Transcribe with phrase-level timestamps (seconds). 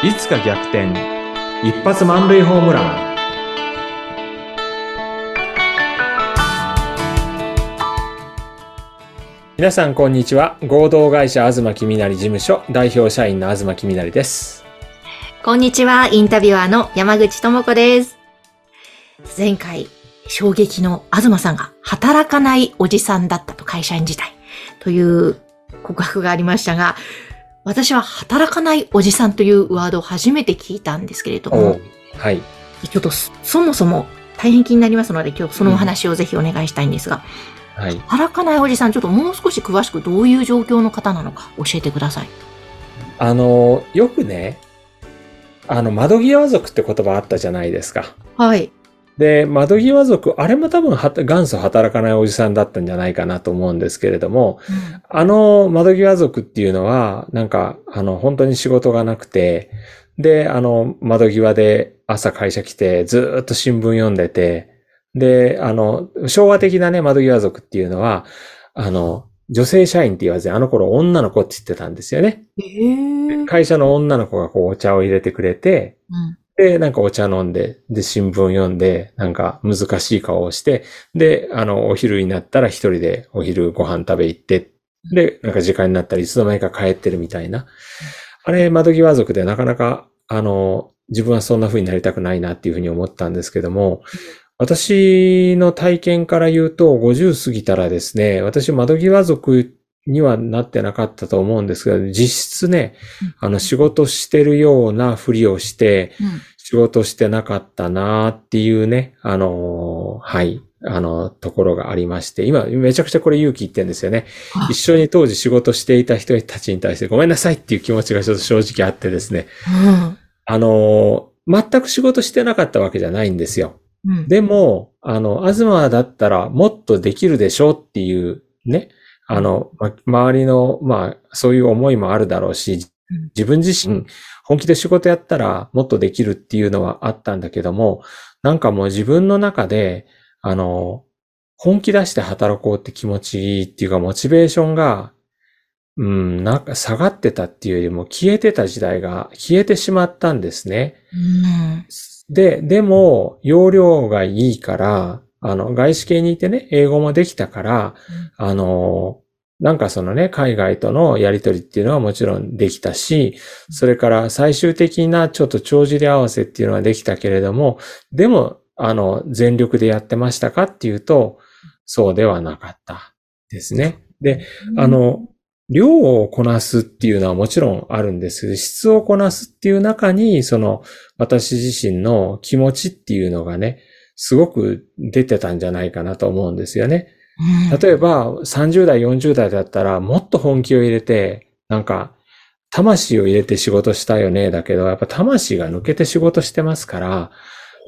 [0.00, 0.92] いつか逆転。
[1.64, 3.16] 一発満塁ホームラン。
[9.56, 10.56] 皆さんこんにちは。
[10.64, 12.62] 合同会社東きみなり事務所。
[12.70, 14.64] 代表社員の東きみなりです。
[15.42, 18.18] こんにちは、インタビュアーの山口智子です。
[19.36, 19.88] 前回、
[20.28, 24.32] 衝撃の東さんが働かないおじさんだったと会社員時代
[24.78, 25.40] という
[25.82, 26.94] 告白がありましたが、
[27.68, 31.78] 私は働かないおじさんというワードを初めて聞いたんですけれども、
[32.16, 32.40] はい
[32.90, 34.06] ちょっとそそもそも
[34.38, 37.22] 大変気になりますので、今日そのお話をぜひお願いしたいんですが、
[37.74, 42.28] はい働かないおじさん、ちょっともう少し詳しくどういう状況の方なのか教えてください。
[43.18, 44.58] あのよくね
[45.66, 48.72] あの窓際族って言葉あったじゃないですかはい。
[49.18, 54.60] で、窓際族、あれも多分は元祖働かないおじさんだったんじゃないかなと思うんですけれども、
[55.10, 59.70] あの窓際族っていうのは、なんか、あの、本当に仕事がなくて、
[60.18, 64.68] で、あの、窓際で朝会社来て、ずーっと新聞読んでて、
[65.14, 68.24] で、あの、昭和的なね、窓際族っていうのは、
[68.74, 72.44] あの、女性社員って言わずに、あの頃女の子って言ってたんですよね。
[72.58, 73.46] へー。
[73.46, 80.84] 会社の女の子がこうお茶を入れてくれて、うんで、なんかお茶飲んで、で、新聞読んで、なんか難しい顔をして、
[81.14, 84.72] で、あの、お昼になったら一人でお昼ご飯食べ行って、
[85.14, 87.66] で、なんか時間になったらいつの間にか帰ってるみたいな。
[88.44, 94.02] あれ、窓際族でなかなか、あの、自分はそんな風になりたくないなっていうふうに思ったんですけども、
[94.58, 99.72] 私の体験から言うと、50過ぎたらですね、私窓際族
[100.08, 102.94] にはなってなかったと思うんですが、実質ね、
[103.38, 106.40] あの仕事してるようなふりをして、うん。
[106.68, 114.26] 仕事してなかったなっていうね、あのーはい、あの、ところがありまして、今めちゃくちゃこれ勇気いってんですよね。
[114.54, 114.68] あ。
[114.70, 119.46] 一緒に当時仕事していた人たちに対してごめんなさいっていう気持ちがちょっと正直あってですね、
[119.86, 120.18] うん。
[120.44, 123.80] あのー全く仕事してなかったわけじゃないんですよ。
[124.06, 124.28] うん。
[124.28, 128.90] でも、あの、東だったらもっとできるでしょうっていうね、
[129.28, 134.04] あの、ま、周りの、まあ、そういう思いもあるだろうしうん、自分自身、
[134.44, 138.02] 本気で仕事やったらもっとできるっていうのはあったんだけども、
[138.42, 140.06] なんかもう自分の中で、
[140.42, 141.04] あの、
[141.56, 145.12] 本気出して働こうって気持ちっていうか、モチベーションが、
[145.96, 150.96] うん、なんか下がってたっていうよりも消えてた時代が消えてしまったんですね。
[151.12, 151.86] うん
[152.30, 157.94] で、でも、容量がいいから、あの、外資系にいてね、英語もできたから、
[158.36, 159.20] あの、
[159.60, 163.36] なんかそのね、海外とのやりとりっていうのはもちろんできたし、
[163.70, 167.78] それから最終的なちょっと帳尻合わせっていうのはできたけれども、
[168.12, 171.38] でも、あの、全力でやってましたかっていうと、
[171.84, 173.14] そうではなかった
[173.50, 174.04] ですね。
[174.20, 175.26] で、あ、の、
[175.70, 178.42] 量をこなすっていうのはもちろんあるんです。
[178.42, 180.82] けど、質をこなすっていう中に、その、
[181.18, 183.80] 私自身の気持ちっていうのがね、
[184.20, 187.06] すごく出てたんじゃないかなと思うんですよね。
[187.70, 192.12] うん例えば、30代、40代だったら、もっと本気を入れて、なんか、
[192.70, 194.50] 魂を入れて仕事したよね。
[194.50, 197.30] だけど、やっぱ魂が抜けて仕事してますから、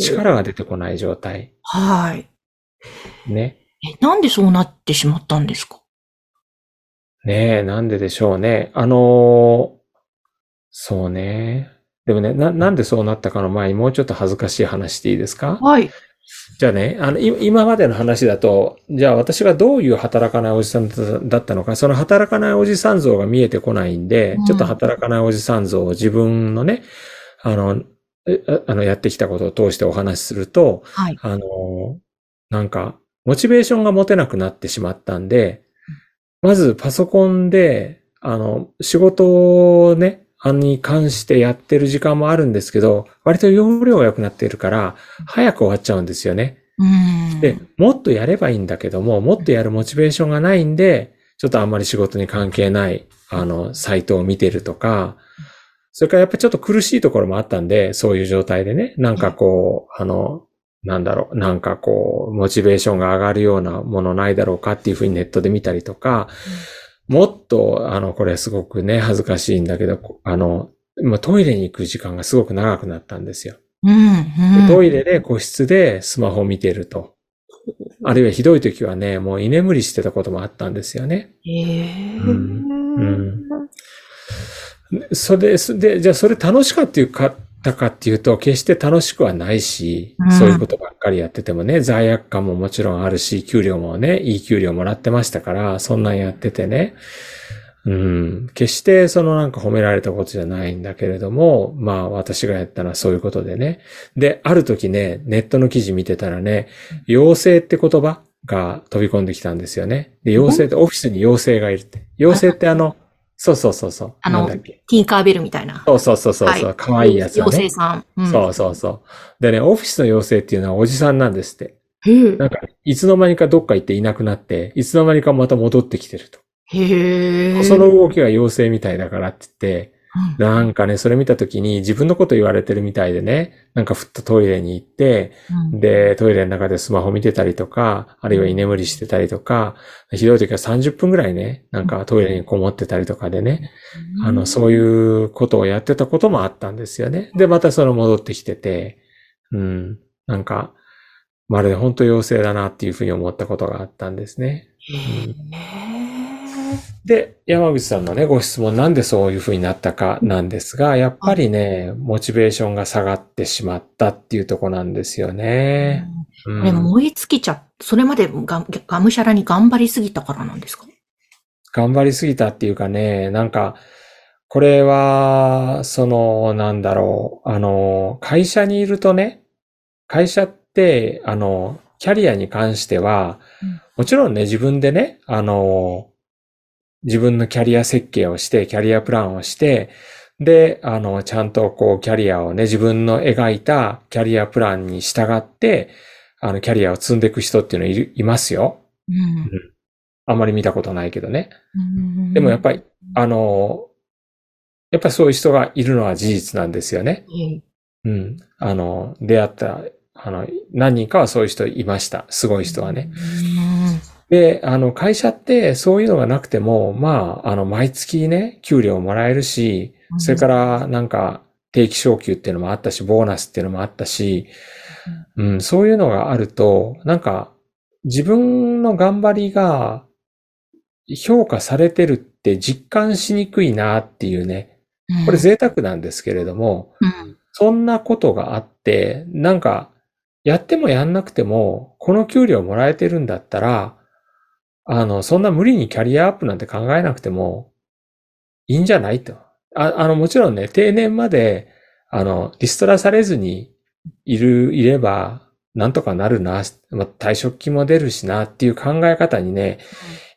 [0.00, 1.54] 力が出てこない状態。
[1.62, 2.28] はい。
[3.32, 3.58] ね。
[3.88, 5.80] え、なんでそうなってしまったんですか？
[7.24, 8.70] ねえ、なんででしょうね。
[8.74, 9.76] あのー
[10.70, 11.70] そうね。
[12.04, 15.56] でもね、な、なんでそうなったかの前にもうちょっと恥ずかしい話していいですか？
[15.62, 15.88] はい。
[16.58, 24.44] じゃあね、あの、い今までの話だと、じゃあ私がどういう働かないおじさんだだったのか、その働かないおじさん像が見えてこないんで、うん。
[24.44, 26.82] ちょっと働かないおじさん像を自分のね、
[27.42, 27.82] あの、
[28.26, 31.16] えああの、やってきたことを通してお話しすると、はい。
[31.20, 31.98] あの、
[32.50, 35.62] なんか、モチベーションが持てなくなってしまったんで、
[36.42, 44.96] まずパソコンで、あの、仕事をね、あに関してやってる時間もあるんですけど、割と容量が良くなっているから、
[45.26, 46.58] 早く終わっちゃうんですよね。
[46.78, 47.40] うん。
[47.40, 55.16] で、もっとやればいいんだけども、もっとやるモチベーションがないんで、ちょっとあんまり仕事に関係ない、あの、サイトを見てるとか、
[55.92, 60.46] それからやっぱりちょっと苦しいところもあったんで、そういう状態でね、なんかこう、あの、
[60.84, 66.28] なんだろう、なんかこう、モチベーションが上がるようなものないだろうかっていうふうにネットで見たりとか、
[67.08, 70.70] もっと、あの、これすごくね、恥ずかしいんだけど、こあの、
[71.02, 73.56] まあトイレに行く時間がすごく長くなったんですよ。
[73.82, 73.92] うん。
[73.92, 74.66] うん。
[74.66, 77.14] でトイレで個室でスマホを見てると。
[78.04, 81.34] あるいはひどい時はね、もう居眠りしてたこともあったんですよね。
[81.44, 82.18] へえ。
[82.18, 83.46] うんうん
[85.12, 87.34] それで、で、じゃあそれ楽しかっていうか、
[87.66, 96.94] たかっていうと、決して楽しくはないし、うんそういうことばっかりやっててもね、罪悪感ももちろんあるし、給料もね、いい給料もらってましたから、そんなんやっててね。
[97.84, 98.50] うん。
[98.54, 103.80] 決してそのなんか褒められたことじゃないんだけれども、まあ私がやったのはそういうことでね。
[104.16, 106.68] で、ある時ね、ネットの記事見てたらね、
[107.08, 110.18] 妖精って言葉が飛び込んできたんですよね。
[110.24, 112.06] で、妖精ってオフィスに妖精がいるって。
[112.18, 112.96] 妖精ってあの、
[113.36, 114.14] そうそうそうそう。
[114.22, 114.46] あの。
[114.48, 115.82] ティンカーベルみたいな。
[115.86, 117.70] そうそうそうそうそう、はいいやつだね妖精。
[117.70, 118.04] さん。
[118.16, 119.00] うん、そうそうそう。
[119.40, 121.76] でね、オフィスの妖精っていうのはおじさんなんですって。
[122.38, 126.38] なんか、いつの間にかどっか行っていなくなって、いつの間にかまた戻ってきてると。
[126.66, 127.64] へえ。
[127.64, 129.95] その動きが妖精みたいだからって言って、うん
[130.38, 135.32] なんかね、それ見たときに自分のこと言われてるみたいでね、なんかふっとトイレに行って、
[135.72, 135.80] うん。
[135.80, 139.74] で、トイレの中でスマホ見てたりとか、あるいは居眠りしてたりとか、
[140.10, 143.70] ひどい時は30分ぐらいね、なんかトイレにこもってたりとかでね、
[144.24, 147.30] あの、そういうことをやってたこともあったんですよね。
[147.36, 148.98] で、またその戻ってきてて、
[149.52, 150.72] うん、なんか、
[151.48, 154.68] まるで本当妖精だなっていうふうに思ったことがあったんですね。
[154.80, 155.95] へえ
[157.06, 166.04] で、山口さんのね、ご質問なんでそういうふうになったかなんですが、やっぱりね、モチベーションが下がってしまったっていうとこなんですよね。
[166.46, 166.60] うん。
[166.60, 170.86] これ燃え尽きちゃっそれまでががむしゃらに頑張りすぎたからなんですか？
[171.72, 173.76] 頑張りすぎたっていうかね、なんか、
[174.48, 179.42] これは、その、なんだろう、あの、会社にいるとね、
[180.06, 186.08] 会社って、あの、キャリアに関してはうん、もちろんね、自分でね、あの、
[187.06, 189.88] 自分のキャリア設計をして、キャリアプランをして、
[190.38, 195.88] で、あの、ちゃんとこう、キャリアをね、自分の描いたキャリアプランに従って、
[196.40, 198.80] あの、キャリアを積んでいく人っていうのいるいますよ。
[199.08, 199.50] うん
[200.28, 201.50] あんまり見たことないけどね。
[201.76, 202.82] うんでもやっぱり、
[203.14, 203.86] あの、
[204.90, 207.24] やっぱりそういう人がいるのは事実なんですよね。
[207.30, 207.62] ええ
[208.06, 208.36] うん。
[208.58, 209.80] あの、出会った、
[210.14, 212.26] あの、何人かはそういう人いました。
[212.28, 213.10] すごい人はね。
[214.28, 220.20] で、あの、会社ってそういうのがなくても、まあ、あの、毎月ね、給料もらえるしう、ん。
[220.20, 221.42] それからなんか
[221.72, 224.46] 定期昇給っていうのもあったし、ボーナスっていうのもあったし、
[225.36, 227.52] うん、そういうのがあると、なんか、
[228.04, 230.04] 自分の頑張りが
[231.14, 234.78] 評価されてるって実感しにくいなっていうね。
[235.08, 235.26] うん。
[235.26, 237.36] これ贅沢なんですけれども、うん。
[237.52, 239.90] そんなことがあって、なんか、
[240.44, 243.95] やってもやんなくても、この給料もらえてるんだったら、
[244.86, 247.72] あの、そんな無理にキャリアアップなんて考えなくても
[248.68, 249.34] いいんじゃないと。
[249.74, 251.68] ああの、もちろんね、定年まで、
[252.08, 253.72] あの、リストラされずに
[254.24, 255.42] いる、いれば、
[255.74, 259.78] なんとかなるな、まあ、退職金も出るしなっていう考え方にね、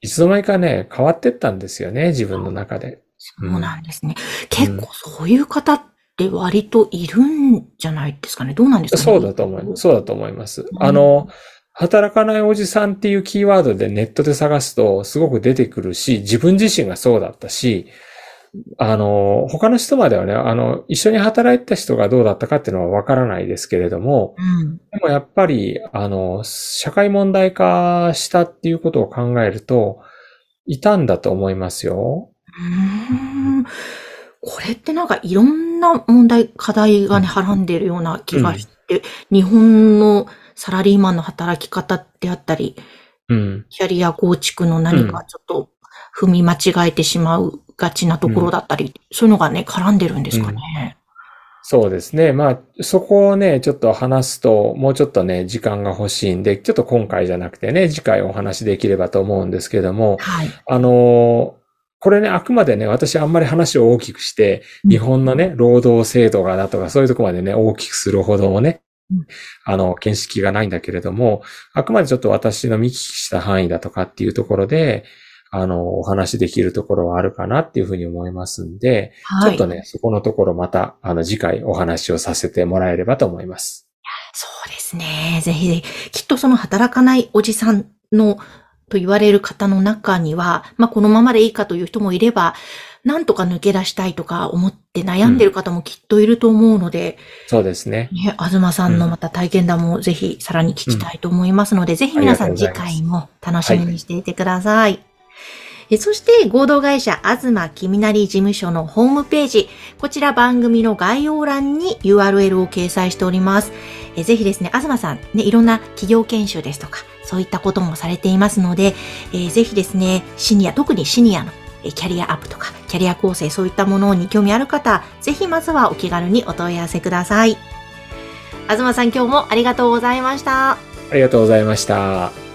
[0.00, 3.02] いつの間にかね、変わってったんですよね、自分の中で。
[3.18, 4.14] そうなんですね。
[4.48, 5.82] 結構そういう方っ
[6.16, 8.54] て割といるんじゃないですかね。
[8.54, 9.04] どうなんですかね。
[9.04, 9.82] そうだと思います。
[9.82, 10.62] そうだと思います。
[10.62, 11.28] んあの、
[11.78, 17.86] 働かないおじさんっていうキーワードでネットで探すとすごく出てくるし、自分自身がそうだったし、
[18.78, 24.78] あの、他の人まではね、あの、一緒に働いてた人がどうだったかっていうのはわからないですけれども、うん。
[24.78, 30.00] でもやっぱり、あの、社会問題化したっていうことを考えると、
[30.64, 32.30] いたんだと思いますよ。
[32.58, 33.64] うーん
[34.40, 40.26] これってなんかいろんな問題、課題がね、はらんでいるような気がして、日本の
[40.56, 42.74] サラリーマンの働き方であったり、
[43.28, 43.66] うん。
[43.68, 45.70] キャリア構築の何かちょっと
[46.18, 50.96] 踏み間違えてしまうがちなところだったり、そういうのがね、絡んでるんですかね。
[51.62, 52.32] そうですね。
[52.32, 60.48] まあ、そこをね、ちょっと話すと、もうちょっとね、時間が欲しいんで、ちょっと今回じゃなくてね、次回お話できればと思うんですけども、はい。
[60.66, 61.66] あのー
[61.98, 68.85] これね、あくまでね、私あんまり話を大きくして、うん日本のね、労働制度がだとか、そういうとこまでね、大きくするほどもねうん、
[69.64, 75.04] あの、見識がないんだけれども、あくまでちょっと私の見聞きした範囲だとかっていうところで、
[75.50, 79.50] あの、お話できるところはあるかなっていうふうに思いますんで、はい。
[79.50, 83.88] ちょっとね、そこのところまた、あの、次回お話をさせてもらえればと思います。
[84.32, 85.40] そうですね。
[85.42, 86.10] ぜひぜひ。
[86.10, 88.38] きっとその働かないおじさんの、
[88.88, 92.54] と言われる方の中には、まあ、このままでいいかという人もいれば、
[93.04, 98.10] なんとか抜け出したいとか思って悩んでる方もきっといると思うので、そうですね。
[98.12, 105.00] ね、東さんのまた体験談もぜひさらに聞きたいと思いますので、ぜひ皆さん次回も楽しみにしていてください。
[105.00, 105.05] え
[105.98, 109.68] そして、合同会社東きみなり事務所のホームページ、
[110.00, 113.72] こちら番組の概要欄に URL を掲載しております。
[114.16, 118.94] えぜひですね、東さん、ね、いろんな企業研修ですとか、そういったこともされていますので、
[119.32, 121.52] えぜひですね、シニア、特にシニアの
[121.84, 127.56] えキャリアアップとか、キャリア構成、そういったものに興味ある方、ぜひまずはお気軽にお問い合わせください。
[128.68, 130.72] 東さん今日もありがとうございました。
[130.72, 130.78] あ
[131.14, 132.45] りがとうございました。